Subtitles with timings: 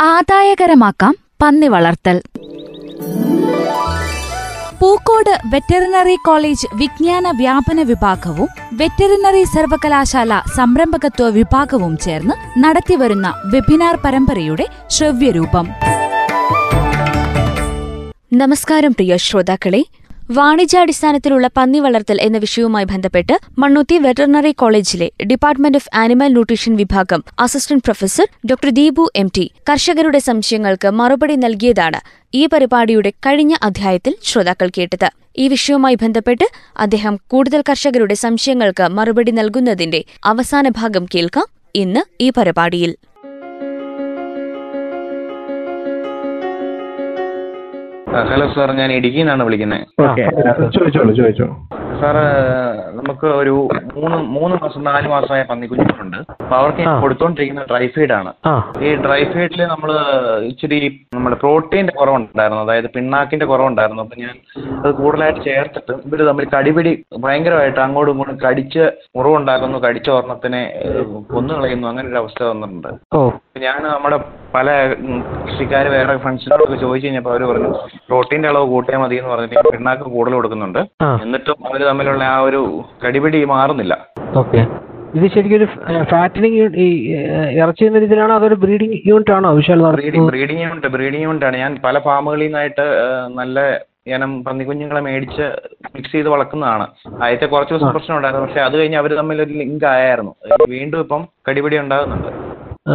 [0.00, 2.22] ആദായകരമാക്കാം പന്നി വളർത്തൽ.
[4.78, 15.68] Pookode veterinary college വിജ്ഞാന വ്യാപന വിഭാഗവും വെറ്ററിനറി സർവകലാശാല സംരംഭകത്വ വിഭാഗവും ചേർന്ന് നടത്തിവരുന്ന വെബിനാർ പരമ്പരയുടെ ശ്രവ്യരൂപം.
[18.32, 19.84] നമസ്കാരം പ്രിയ ശ്രോതാക്കളെ.
[20.36, 27.84] വാണിജ്യാടിസ്ഥാനത്തിലുള്ള പന്നി വളർത്തൽ എന്ന വിഷയവുമായി ബന്ധപ്പെട്ട് മണ്ണുത്തി വെറ്ററിനറി കോളേജിലെ ഡിപ്പാർട്ട്മെന്റ് ഓഫ് ആനിമൽ ന്യൂട്രീഷൻ വിഭാഗം assistant
[27.84, 32.00] professor doctor Deepu M T കർഷകരുടെ സംശയങ്ങൾക്ക് മറുപടി നൽകിയതാണ്
[32.34, 35.08] ഈ പരിപാടിയുടെ കഴിഞ്ഞ അധ്യായത്തിൽ ശ്രോതാക്കൾ കേട്ടത്.
[35.38, 42.96] ഈ വിഷയവുമായി ബന്ധപ്പെട്ട് അദ്ദേഹം കൂടുതൽ കർഷകരുടെ സംശയങ്ങൾക്ക് മറുപടി നൽകുന്നതിന്റെ അവസാന ഭാഗം കേൾക്കാം ഇന്ന് ഈ പരിപാടിയിൽ.
[48.28, 51.46] ഹലോ സാർ ഞാൻ ഇടുക്കിയിൽ നിന്നാണ് വിളിക്കുന്നത് ചോദിച്ചോളൂ ചോദിച്ചോളൂ ചോദിച്ചോ
[52.00, 52.16] സാർ
[53.00, 53.52] നമുക്ക് ഒരു
[53.94, 56.96] മൂന്ന് മൂന്ന് മാസം നാല് മാസമായ പന്നിക്കുഞ്ഞുങ്ങളുണ്ട് അപ്പൊ അവർക്ക് ഞാൻ.
[57.02, 58.30] കൊടുത്തോണ്ടിരിക്കുന്ന ഡ്രൈ ഫീഡ് ആണ്.
[58.82, 59.90] ഈ ഡ്രൈ ഫീഡിൽ നമ്മൾ
[60.50, 60.78] ഇച്ചിരി
[61.14, 62.62] നമ്മുടെ പ്രോട്ടീന്റെ കുറവുണ്ടായിരുന്നു.
[62.64, 64.04] അതായത് പിണ്ണാക്കിന്റെ കുറവുണ്ടായിരുന്നു.
[64.04, 64.34] അപ്പൊ ഞാൻ
[64.78, 66.92] അത് കൂടുതലായിട്ട് ചേർത്തിട്ട് ഇവർ തമ്മിൽ കടിപിടി
[67.24, 68.84] ഭയങ്കരമായിട്ട് അങ്ങോട്ടും ഇങ്ങോട്ടും കടിച്ച്
[69.16, 71.88] മുറിവുണ്ടാക്കുന്നു കടിച്ച ഒരെണ്ണത്തിനെ ഏഹ്, കൊന്നു കളയുന്നു.
[71.90, 72.90] അങ്ങനെ ഒരു അവസ്ഥ വന്നിട്ടുണ്ട്.
[73.64, 74.18] ഞാൻ നമ്മുടെ
[74.54, 74.68] പല
[75.40, 77.70] കൃഷിക്കാർ വേറെ ഫ്രണ്ട്സിനോടൊക്കെ ചോദിച്ചു കഴിഞ്ഞപ്പോൾ അവർ പറഞ്ഞു
[78.08, 80.80] പ്രോട്ടീന്റെ അളവ് കൂട്ടിയാൽ മതി എന്ന് പറഞ്ഞിട്ട് പിണ്ണാക്ക് കൂടുതൽ കൊടുക്കുന്നുണ്ട്.
[81.24, 82.62] എന്നിട്ടും അവർ തമ്മിലുള്ള ആ ഒരു
[83.04, 83.94] കടിപിടി മാറുന്നില്ല.
[84.42, 84.62] ഓക്കെ
[85.18, 85.66] ഇത് ശരിക്കും ഒരു
[86.10, 86.88] ഫാറ്റനിങ് ഈ
[87.60, 91.56] ഇറച്ചി എന്ന രീതിയിലാണോ അതൊരു ബ്രീഡിംഗ് യൂണിറ്റ് ആണോ Vishal breeding breeding unit breeding unit ആണ്.
[91.64, 92.86] ഞാൻ പല ഫാമുകളിൽ നിന്നായിട്ട്
[93.40, 93.58] നല്ല
[94.14, 95.46] ഇനം പന്നിക്കുഞ്ഞുങ്ങളെ മേടിച്ച്
[95.94, 96.86] മിക്സ് ചെയ്ത് വളർത്തുന്നതാണ്.
[97.24, 100.32] ആദ്യത്തെ കുറച്ച് ദിവസം പ്രശ്നം ഉണ്ടായിരുന്നു പക്ഷെ അത് കഴിഞ്ഞ് അവർ തമ്മിൽ ഒരു ലിങ്ക് ആയായിരുന്നു.
[100.74, 102.30] വീണ്ടും ഇപ്പം കടിപിടി ഉണ്ടാകുന്നുണ്ട്.
[102.90, 102.94] ആ,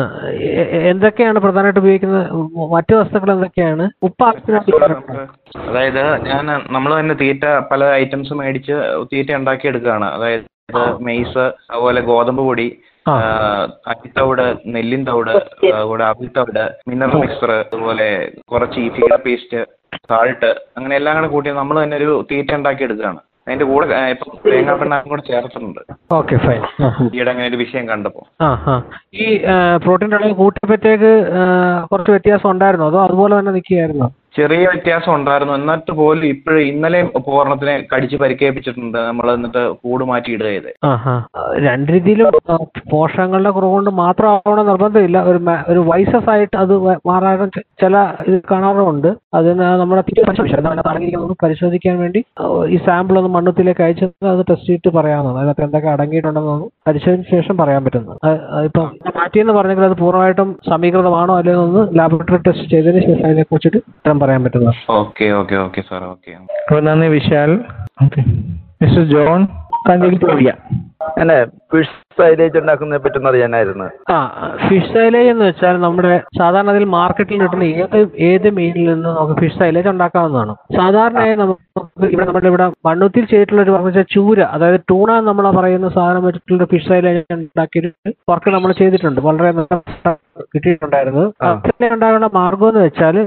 [0.91, 2.23] എന്തൊക്കെയാണ് പ്രധാനമായിട്ട് ഉപയോഗിക്കുന്നത്?
[2.71, 3.85] മറ്റു വസ്തുക്കൾ എന്തൊക്കെയാണ്?
[4.03, 4.23] ഉപ്പ്
[5.65, 8.75] അതായത് ഞാൻ നമ്മൾ തന്നെ തീറ്റ പല ഐറ്റംസ് മേടിച്ച്
[9.13, 10.05] തീറ്റ ഉണ്ടാക്കി എടുക്കുകയാണ്.
[10.13, 10.45] അതായത്
[10.99, 12.67] മെയ്സ് അതുപോലെ ഗോതമ്പ് പൊടി.
[13.87, 15.31] അരിത്തവിട് നെല്ലിൻ തവിട്
[15.73, 18.07] അതുപോലെ അവിത്തവിട് മിനറൽ മിക്സർ അതുപോലെ
[18.51, 19.59] കുറച്ച് ഈ ഫീഡ പേസ്റ്റ്
[20.09, 23.19] സാൾട്ട് അങ്ങനെ എല്ലാം കൂടെ കൂട്ടി നമ്മൾ തന്നെ ഒരു തീറ്റ ഉണ്ടാക്കി എടുക്കുകയാണ്.
[23.47, 25.81] അതിന്റെ കൂടെ ഇപ്പൊ തേങ്ങാ പിണ്ണാക്കും കൂടെ ചേർത്തിട്ടുണ്ട്.
[26.13, 26.61] Okay fine.
[27.13, 28.75] ഈയിടെ അങ്ങനെ ഒരു വിഷയം കണ്ടപ്പോൾ ആ ആ.
[29.15, 29.25] ഈ
[29.83, 31.11] പ്രോട്ടീൻ അളവ് കൂട്ടിയപ്പോഴത്തേക്ക്
[31.91, 32.87] കുറച്ച് വ്യത്യാസം ഉണ്ടായിരുന്നോ?
[32.87, 34.07] അതോ അതുപോലെ തന്നെ നിൽക്കുകയായിരുന്നോ?
[34.37, 35.53] ചെറിയ വ്യത്യാസം ഉണ്ടായിരുന്നു.
[35.59, 38.97] എന്നിട്ട് പോലും ഇപ്പോഴും ഇന്നലെയും പൂർണത്തിനെ കടിച്ച് പരിക്കേൽപ്പിച്ചിട്ടുണ്ട്.
[39.09, 40.71] നമ്മൾ എന്നിട്ട് കൂട് മാറ്റി ഇടുക ചെയ്തത്
[41.67, 42.39] രണ്ട് രീതിയിലും
[42.93, 45.19] പോഷകങ്ങളുടെ കുറവ് കൊണ്ട് മാത്രം നിർബന്ധമില്ല.
[45.31, 45.39] ഒരു
[45.71, 46.73] ഒരു വൈസസ് ആയിട്ട് അത്
[47.09, 47.51] മാറാനും
[47.83, 47.95] ചില
[48.27, 49.09] ഇത് കാണാറുമുണ്ട്.
[49.39, 50.03] അതിന് നമ്മുടെ
[51.43, 52.19] പരിശോധിക്കാൻ വേണ്ടി
[52.73, 55.39] ഈ സാമ്പിൾ ഒന്ന് മണ്ണത്തിലേക്ക് അയച്ചത് അത് ടെസ്റ്റ് ചെയ്തിട്ട് പറയാവുന്നതാണ്.
[55.41, 58.87] അതിനകത്ത് എന്തൊക്കെ അടങ്ങിയിട്ടുണ്ടെന്ന് പരിശോധിച്ച ശേഷം പറയാൻ പറ്റുന്നത് അത് അതിപ്പം
[59.19, 63.81] മാറ്റിയെന്ന് പറഞ്ഞെങ്കിൽ അത് പൂർണമായിട്ടും സമീകൃതമാണോ അല്ലെന്നൊന്ന് ലാബോറട്ടറി ടെസ്റ്റ് ചെയ്തതിന് ശേഷം അതിനെ കുറിച്ചിട്ട്
[64.25, 64.81] പറയാൻ പറ്റുന്നത്.
[65.01, 67.53] Okay okay okay sir okay അപ്പോൾ നന്ദി വിശാൽ.
[68.05, 68.23] ഓക്കെ.
[68.81, 69.43] Mister John.
[69.87, 70.59] താങ്കൾക്ക് ചോദിക്കാം
[71.21, 71.33] അല്ല
[71.71, 73.87] ഫിഷ് സൈലേജ് ഉണ്ടാക്കുന്നതിനെ പറ്റി ഒന്ന് അറിയാനായിരുന്നു.
[74.13, 74.15] ആ
[74.63, 77.97] ഫിഷ് സൈലേജ് എന്ന് വെച്ചാൽ നമ്മുടെ സാധാരണ അതിൽ മാർക്കറ്റിൽ കിട്ടുന്ന ഏത്
[78.29, 80.53] ഏത് മീനിൽ നിന്ന് നമുക്ക് ഫിഷ് സൈലേജ് ഉണ്ടാക്കാവുന്നതാണ്.
[80.79, 81.61] സാധാരണയായി നമുക്ക്
[82.13, 86.25] ഇവിടെ നമ്മുടെ ഇവിടെ മണ്ണുത്തിൽ ചെയ്തിട്ടുള്ള ഒരു വർക്ക് വെച്ചാൽ ചൂര അതായത് ടൂണ എന്ന് നമ്മൾ പറയുന്ന സാധനം
[86.27, 89.21] വെച്ചിട്ടുള്ള ഫിഷ് സൈലേജ് ഉണ്ടാക്കിയിട്ട് വർക്ക് നമ്മൾ ചെയ്തിട്ടുണ്ട്.
[89.29, 90.15] വളരെ നല്ല
[90.53, 91.25] കിട്ടിയിട്ടുണ്ടായിരുന്നു.
[91.51, 93.17] അതിനെ ഉണ്ടാകുന്ന മാർഗം എന്ന് വെച്ചാൽ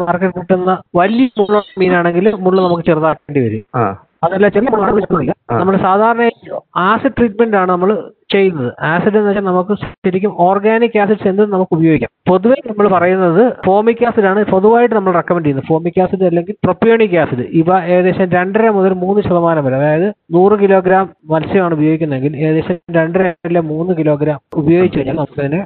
[0.00, 3.62] മാർക്കറ്റിൽ കിട്ടുന്ന വലിയ മുള്ള മീനാണെങ്കിൽ മുള്ള നമുക്ക് ചെറുതാക്കേണ്ടി വരും.
[4.24, 6.26] അതല്ല ചെറിയ മുള്ളാണെങ്കിൽ പ്രശ്നമില്ല നമ്മൾ സാധാരണ
[6.82, 7.90] ആസിഡ് ട്രീറ്റ്മെന്റ് ആണ് നമ്മൾ
[8.34, 8.72] ചെയ്യുന്നത്.
[8.92, 9.74] ആസിഡ് എന്ന് വെച്ചാൽ നമുക്ക്
[10.06, 12.10] ശരിക്കും ഓർഗാനിക് ആസിഡ്സ് എന്തും നമുക്ക് ഉപയോഗിക്കാം.
[12.30, 14.44] പൊതുവേ നമ്മൾ പറയുന്നത് ഫോമിക് ആസിഡ് ആണ്.
[14.44, 15.68] പൊതുവായിട്ട് നമ്മൾ റെക്കമെൻഡ് ചെയ്യുന്നത്.
[15.68, 21.10] ഫോമിക് ആസിഡ് അല്ലെങ്കിൽ പ്രൊപ്പിയോണിക് ആസിഡ് ഇവ ഏകദേശം രണ്ടര മുതൽ മൂന്ന് ശതമാനം വരെ അതായത് നൂറ് കിലോഗ്രാം
[21.30, 25.60] മത്സ്യമാണ് ഉപയോഗിക്കുന്നതെങ്കിൽ ഏകദേശം രണ്ടര അല്ല മൂന്ന് കിലോഗ്രാം ഉപയോഗിച്ച് കഴിഞ്ഞാൽ നമുക്ക് അതിനെ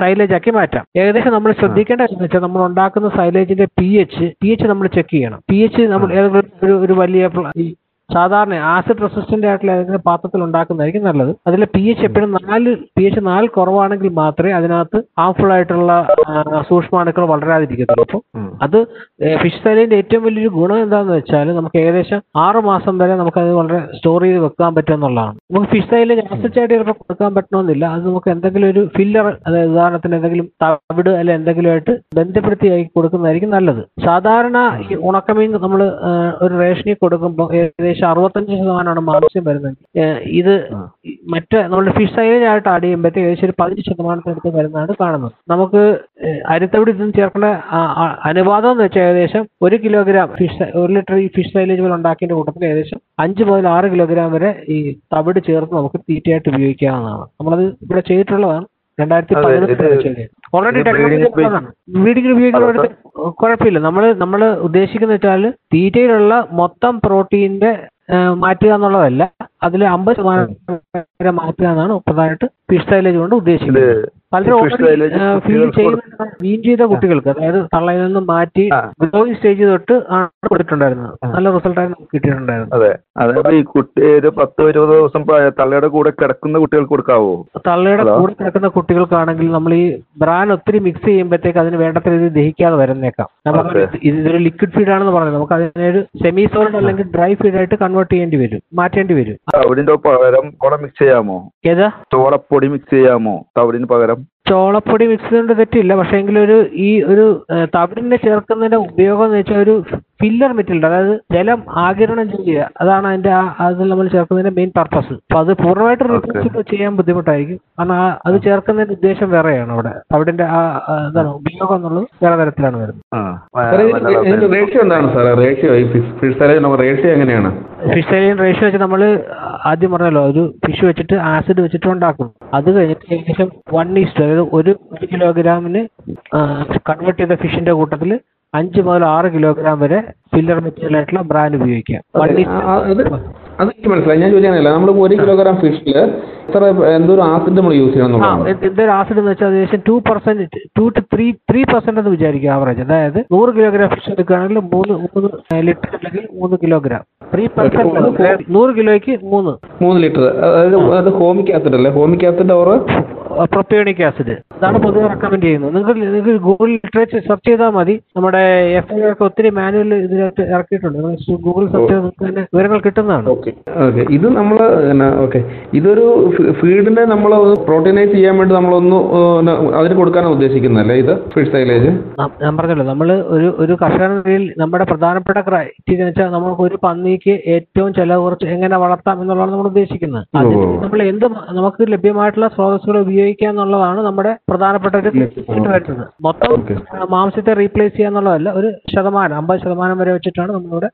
[0.00, 0.84] സൈലേജ് ആക്കി മാറ്റാം.
[0.96, 5.40] ഏകദേശം നമ്മൾ ശ്രദ്ധിക്കേണ്ട എന്ന് വെച്ചാൽ നമ്മൾ ഉണ്ടാക്കുന്ന സൈലേജിന്റെ പി എച്ച് പി എച്ച് നമ്മൾ ചെക്ക് ചെയ്യണം.
[5.50, 7.28] പി എച്ച് നമ്മൾ ഏതെങ്കിലും ഒരു വലിയ
[8.12, 11.34] സാധാരണ ആസിഡ് റെസിസ്റ്റന്റ് ആയിട്ടുള്ള ഏതെങ്കിലും പാത്രത്തിൽ ഉണ്ടാക്കുന്നതായിരിക്കും നല്ലത്.
[11.46, 15.92] അതിൽ പി എച്ച് എപ്പോഴും നാല് പി എച്ച് നാല് കുറവാണെങ്കിൽ മാത്രമേ അതിനകത്ത് ഹാംഫുൾ ആയിട്ടുള്ള
[16.68, 18.04] സൂക്ഷ്മാണുക്കൾ വളരാതിരിക്കത്തുള്ളൂ.
[18.08, 18.22] അപ്പോൾ.
[18.66, 18.78] അത്
[19.42, 23.80] ഫിഷ് സൈലിന്റെ ഏറ്റവും വലിയൊരു ഗുണം എന്താണെന്ന് വെച്ചാൽ നമുക്ക് ഏകദേശം ആറ് മാസം വരെ നമുക്ക് അത് വളരെ
[23.96, 25.36] സ്റ്റോർ ചെയ്ത് വെക്കാൻ പറ്റും എന്നുള്ളതാണ്.
[25.52, 27.84] നമുക്ക് ഫിഷ് തൈൽ ആസിഡായിട്ട് ചിലപ്പോൾ കൊടുക്കാൻ പറ്റണമെന്നില്ല.
[27.94, 33.82] അത് നമുക്ക് എന്തെങ്കിലും ഒരു ഫില്ലർ അതായത് ഉദാഹരണത്തിന് എന്തെങ്കിലും തവിട് അല്ലെ എന്തെങ്കിലുമായിട്ട് ബന്ധപ്പെടുത്തി ആയി കൊടുക്കുന്നതായിരിക്കും നല്ലത്.
[34.06, 35.82] സാധാരണ ഈ ഉണക്കമീൻ നമ്മൾ
[36.44, 39.76] ഒരു റേഷനിൽ കൊടുക്കുമ്പോൾ ഏകദേശം അറുപത്തഞ്ച് ശതമാനമാണ് മാംസ്യം വരുന്നത്.
[40.40, 40.54] ഇത്
[41.32, 45.32] മറ്റ് നമ്മുടെ ഫിഷ് സൈലേജ് ആയിട്ട് ആഡ് ചെയ്യുമ്പോഴത്തേക്ക് ഏകദേശം ഒരു പതിനഞ്ച് ശതമാനത്തിനടുത്ത് വരുന്നതാണ് കാണുന്നത്.
[45.52, 45.82] നമുക്ക്
[46.54, 47.50] അരിത്തവിട് ഇതും ചേർക്കേണ്ട
[48.30, 52.68] അനുപാതം എന്ന് വെച്ചാൽ ഏകദേശം ഒരു കിലോഗ്രാം ഫിഷ് ഒരു ലിറ്റർ ഈ ഫിഷ് സൈലേജ് പോലെ ഉണ്ടാക്കിയതിന്റെ കൂട്ടത്തിൽ
[52.70, 54.78] ഏകദേശം അഞ്ച് മുതൽ ആറ് കിലോഗ്രാം വരെ ഈ
[55.14, 57.26] തവിട് ചേർത്ത് നമുക്ക് തീറ്റയായിട്ട് ഉപയോഗിക്കാവുന്നതാണ്.
[57.40, 58.66] നമ്മളത് ഇവിടെ ചെയ്തിട്ടുള്ളതാണ്.
[58.98, 59.34] രണ്ടായിരത്തി
[60.56, 61.28] ഓൾറെഡി ടെക്നോളജി
[62.04, 63.78] വീടിന് ഉപയോഗിക്കുന്ന കുഴപ്പമില്ല.
[63.86, 65.42] നമ്മൾ നമ്മൾ ഉദ്ദേശിക്കുന്ന വെച്ചാൽ
[65.74, 67.70] തീറ്റയിലുള്ള മൊത്തം പ്രോട്ടീന്റെ
[68.42, 69.22] മാറ്റുക എന്നുള്ളതല്ല.
[69.66, 70.48] അതിൽ അമ്പത് ശതമാനം
[71.20, 73.94] വരെ മാറ്റുക എന്നാണ് പ്രധാനമായിട്ട് ഫിഷ് സൈലേജ് കൊണ്ട് ഉദ്ദേശിക്കുന്നത്.
[74.34, 74.60] പലരും
[75.46, 78.64] ഫീൽ ചെയ്യുന്ന വീൻ ചെയ്ത കുട്ടികൾക്ക് അതായത് തള്ളയിൽ നിന്ന് മാറ്റി.
[79.02, 81.14] ഗ്രോയിങ് സ്റ്റേജ് തൊട്ട് ആണ് കൊടുത്തിട്ടുണ്ടായിരുന്നത്.
[81.34, 82.90] നല്ല റിസൾട്ടായിരുന്നു കിട്ടിയിട്ടുണ്ടായിരുന്നത് അതെ.
[83.22, 85.22] അതായത് ഈ കുട്ടി ഒരു പത്തോ ഇരുപതോ ദിവസം
[85.60, 87.34] തള്ളയുടെ കൂടെ കിടക്കുന്ന കുട്ടികൾക്ക് കൊടുക്കാവോ?
[87.68, 89.84] തള്ളയുടെ കൂടെ കിടക്കുന്ന കുട്ടികൾക്കാണെങ്കിൽ നമ്മൾ ഈ
[90.24, 93.28] ബ്രാൻ ഒത്തിരി മിക്സ് ചെയ്യുമ്പോഴത്തേക്ക് അതിന് വേണ്ടത്ര രീതിയിൽ ദഹിക്കാതെ വരുന്നേക്കാം.
[94.10, 95.36] ഇതൊരു ലിക്വിഡ് ഫീഡ് ആണെന്ന് പറഞ്ഞത്.
[95.38, 99.38] നമുക്ക് അതിനൊരു സെമി സോളിഡ് അല്ലെങ്കിൽ ഡ്രൈ ഫീഡ് ആയിട്ട് കൺവേർട്ട് ചെയ്യേണ്ടി വരും മാറ്റേണ്ടി വരും.
[99.56, 101.38] തവിടിന്റെ പകരം ചോള മിക്സ് ചെയ്യാമോ?
[101.72, 101.88] ഏതാ?
[102.14, 103.36] ചോളപ്പൊടി മിക്സ് ചെയ്യാമോ?
[103.58, 105.92] തവിടിന് പകരം ചോളപ്പൊടി മിക്സ് കൊണ്ട് തെറ്റില്ല.
[106.00, 106.56] പക്ഷേ എങ്കിലൊരു
[106.86, 107.24] ഈ ഒരു
[107.76, 109.74] തവിടിനെ ചേർക്കുന്നതിന്റെ ഉപയോഗം എന്ന് വെച്ചാൽ ഒരു
[110.20, 112.66] ഫില്ലർ മെറ്റീരിയൽ അതായത് ജലം ആകിരണം ചെയ്യുക.
[112.82, 117.58] അതാണ് അതിന്റെ ആ അതിൽ നമ്മൾ ചേർക്കുന്നതിന്റെ മെയിൻ പർപ്പസ് അപ്പൊ അത് പൂർണമായിട്ട് റീപ്ലേസ് ചെയ്യാൻ ബുദ്ധിമുട്ടായിരിക്കും.
[117.78, 117.96] കാരണം
[118.28, 119.92] അത് ചേർക്കുന്നതിന്റെ ഉദ്ദേശം വേറെയാണ് അവിടെ.
[120.14, 123.04] അവിടെ എന്താണ് ഉപയോഗം എന്നുള്ളത് വേറെ തരത്തിലാണ് വരുന്നത്.
[124.56, 127.50] റേഷ്യോ എന്താണ് സാർ റേഷ്യോ എങ്ങനെയാണ്?
[127.94, 129.00] ഫിഷ് സൈലിൻ റേഷ്യോ വെച്ച് നമ്മൾ
[129.70, 132.28] ആദ്യം പറഞ്ഞല്ലോ ഒരു ഫിഷ് വെച്ചിട്ട് ആസിഡ് വെച്ചിട്ട് ഉണ്ടാക്കും.
[132.58, 135.82] അത് കഴിഞ്ഞിട്ട് ഏകദേശം വൺ ഈസ്റ്റ് അതായത് ഒരു ഒരു കിലോഗ്രാമിന്
[136.88, 138.12] കൺവേർട്ട് ചെയ്ത ഫിഷിന്റെ കൂട്ടത്തിൽ
[138.54, 139.98] അഞ്ച് മുതൽ ആറ് കിലോഗ്രാം വരെ
[140.32, 142.02] ഫില്ലർ മെറ്റീരിയൽ ആയിട്ടുള്ള ബ്രാൻഡ് ഉപയോഗിക്കാം.
[142.16, 143.02] അത്
[143.60, 144.20] അതെനിക്ക് മനസ്സിലായി.
[144.22, 145.96] ഞാൻ ചോദിക്കാനല്ല നമ്മൾ ഒരു കിലോഗ്രാം ഫിഷിൽ
[146.44, 146.62] എത്ര
[146.94, 148.30] എന്തൊരു ആസിഡ് നമ്മൾ യൂസ് ചെയ്യണം ആ
[148.68, 150.44] എന്തൊരു ആസിഡ് എന്ന് വെച്ചാൽ ഏകദേശം two percent
[150.78, 155.30] two two three three percent എന്ന് വിചാരിക്കുക ആവറേജ് അതായത് നൂറ് കിലോഗ്രാം ഫിഷ് എടുക്കുകയാണെങ്കിൽ മൂന്ന് മൂന്ന്
[155.68, 157.02] ലിറ്റർ അല്ലെങ്കിൽ മൂന്ന് കിലോഗ്രാം.
[157.32, 159.54] ത്രീ പെർസെന്റ് നൂറ് കിലോയ്ക്ക് മൂന്ന്.
[159.84, 160.24] മൂന്ന് ലിറ്റർ.
[160.48, 161.92] അതായത് അത് ഹോമിക് ആസിഡ് അല്ലേ?
[161.98, 162.68] Formic acid or
[163.52, 165.72] propionic acid അതാണ് പൊതുവെ റെക്കമെൻഡ് ചെയ്യുന്നത്.
[165.76, 167.94] നിങ്ങൾക്ക് നിങ്ങൾക്ക് ഗൂഗിൾ ലിറ്ററേച്ചർ സെർച്ച് ചെയ്താൽ മതി.
[168.16, 168.42] നമ്മുടെ
[168.80, 170.98] എഫ് ഐ ഒക്കെ ഒത്തിരി മാനുവൽ ഇതിനകത്ത് ഇറക്കിയിട്ടുണ്ട്.
[171.46, 173.26] ഗൂഗിൾ സെർച്ച് ചെയ്ത് നിങ്ങൾക്ക് തന്നെ വിവരങ്ങൾ കിട്ടുന്നതാണ്.
[173.34, 173.52] ഓക്കെ
[173.86, 174.58] ഓക്കെ ഇത് നമ്മൾ
[175.24, 175.40] ഓക്കെ
[175.78, 176.06] ഇതൊരു
[176.60, 177.32] ഫീഡിനെ നമ്മൾ
[177.68, 181.12] പ്രോട്ടീനൈസ് ചെയ്യാൻ വേണ്ടി നമ്മളൊന്ന് അതിന് കൊടുക്കാനാണ് ഉദ്ദേശിക്കുന്നതല്ലേ ഇത്?
[181.34, 181.90] ഫീഡ് സൈലേജ്
[182.44, 182.86] ഞാൻ പറഞ്ഞല്ലോ.
[182.92, 188.22] നമ്മൾ ഒരു ഒരു കർഷക നിലയിൽ നമ്മുടെ പ്രധാനപ്പെട്ട ക്രൈറ്റീരിയ എന്ന് വെച്ചാൽ നമുക്ക് ഒരു പന്നിക്ക് ഏറ്റവും ചിലവ്
[188.26, 190.24] കുറച്ച് എങ്ങനെ വളർത്താം എന്നുള്ളതാണ് നമ്മൾ ഉദ്ദേശിക്കുന്നത്.
[190.40, 191.26] അതിന് നമ്മൾ എന്ത്
[191.58, 195.10] നമുക്ക് ലഭ്യമായിട്ടുള്ള സ്രോതസ്സുകൾ ഉപയോഗിക്കുക എന്നുള്ളതാണ് നമ്മുടെ പ്രധാനപ്പെട്ട ഒരു
[195.66, 200.88] വരുന്നത് മൊത്തം മാംസ്യത്തെ മാംസത്തെ റീപ്ലേസ് ചെയ്യുക എന്നുള്ളതല്ല ഒരു ശതമാനം അമ്പത് ശതമാനം വരെ വെച്ചിട്ടാണ് നമ്മളിവിടെ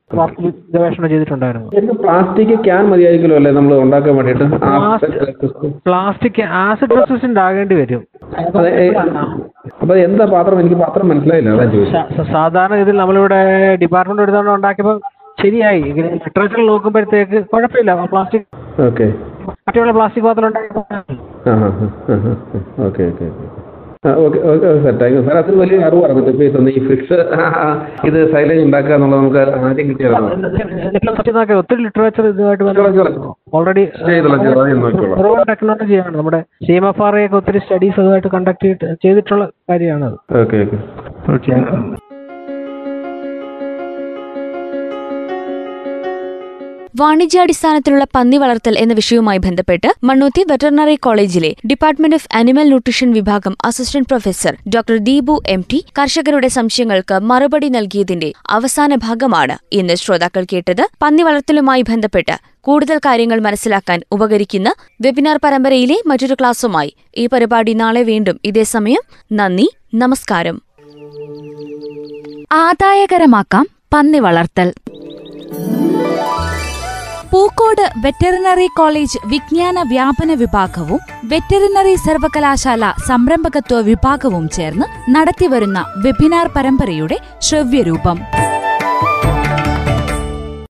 [0.75, 1.73] ഗവേഷണം ചെയ്തിട്ടുണ്ടായിരുന്നത്.
[2.03, 4.45] പ്ലാസ്റ്റിക് ക്യാൻ മതിയായിരിക്കുമല്ലോ അല്ലേ നമ്മൾ ഉണ്ടാക്കാൻ വേണ്ടിയിട്ട്?
[4.65, 4.73] ആ,
[5.87, 8.03] പ്ലാസ്റ്റിക് ആസിഡ് റെസിസ്റ്റന്റ് ആകേണ്ടി വരും.
[9.81, 10.57] അപ്പൊ എന്താ പാത്രം?
[10.59, 11.51] എനിക്ക് പാത്രം മനസ്സിലായില്ല
[12.33, 13.41] സാധാരണ ഇതിൽ നമ്മളിവിടെ
[13.83, 14.97] ഡിപ്പാർട്ട്മെന്റ് എടുത്തോണ്ട് ഉണ്ടാക്കിയപ്പോൾ
[15.37, 15.83] ശരിയായി.
[15.97, 17.91] ലിറ്ററേച്ചർ നോക്കുമ്പോഴത്തേക്ക് കുഴപ്പമില്ല.
[18.13, 18.47] പ്ലാസ്റ്റിക്
[18.87, 19.07] ഓക്കെ
[19.61, 20.87] മറ്റുള്ള പ്ലാസ്റ്റിക് പാത്രം ഉണ്ടാക്കിയപ്പോൾ
[21.45, 21.69] ആ ആ
[22.85, 23.45] okay okay okay.
[24.23, 24.39] Okay
[24.83, 25.21] sir thank you.
[25.25, 27.17] Sir അതൊരു വലിയ അറിവാണ് ഇപ്പോൾ ഈ ഫിക്സ്
[28.07, 32.63] ഇത് സൈലേജ് ഉണ്ടാക്കുക എന്നുള്ളത് നമുക്ക് ആദ്യം കിട്ടിയതാണ് ഒത്തിരി ലിറ്ററേച്ചർ ഇതുമായിട്ട്
[33.53, 33.85] ഓൾറെഡി.
[35.51, 38.71] ടെക്നോളജിയാണ് നമ്മുടെ സി എം എഫ് ആർ ഒക്കെ ഒത്തിരി സ്റ്റഡീസ് അതുമായിട്ട് കണ്ടക്ട്
[39.05, 40.09] ചെയ്തിട്ടുള്ള കാര്യമാണ്
[40.41, 40.79] ഓക്കെ ഓക്കെ.
[47.01, 54.07] വാണിജ്യാടിസ്ഥാനത്തിലുള്ള പന്നി വളർത്തൽ എന്ന വിഷയവുമായി ബന്ധപ്പെട്ട് മണ്ണൂത്തി വെറ്ററിനറി കോളേജിലെ ഡിപ്പാർട്ട്മെന്റ് ഓഫ് അനിമൽ ന്യൂട്രീഷൻ വിഭാഗം assistant
[54.07, 61.23] professor doctor Deepu M T കർഷകരുടെ സംശയങ്ങൾക്ക് മറുപടി നൽകിയതിന്റെ അവസാന ഭാഗമാണ് ഇന്ന് ശ്രോതാക്കൾ കേട്ടത് പന്നി
[61.23, 64.69] വളർത്തലുമായി ബന്ധപ്പെട്ട് കൂടുതൽ കാര്യങ്ങൾ മനസ്സിലാക്കാൻ ഉപകരിക്കുന്ന
[65.01, 69.03] വെബിനാർ പരമ്പരയിലെ മറ്റൊരു ക്ലാസുമായി ഈ പരിപാടി നാളെ വീണ്ടും ഇതേ സമയം.
[69.31, 70.61] നന്ദി നമസ്കാരം.
[72.51, 74.73] ആദായകരമാക്കാം പന്നി വളർത്തൽ.
[77.71, 80.99] പൂക്കോട് വെറ്ററിനറി കോളേജ് വിജ്ഞാന വ്യാപന വിഭാഗവും
[81.31, 88.19] വെറ്ററിനറി സർവകലാശാല സംരംഭകത്വ വിഭാഗവും ചേർന്ന് നടത്തിവരുന്ന വെബിനാർ പരമ്പരയുടെ ശ്രവ്യരൂപം.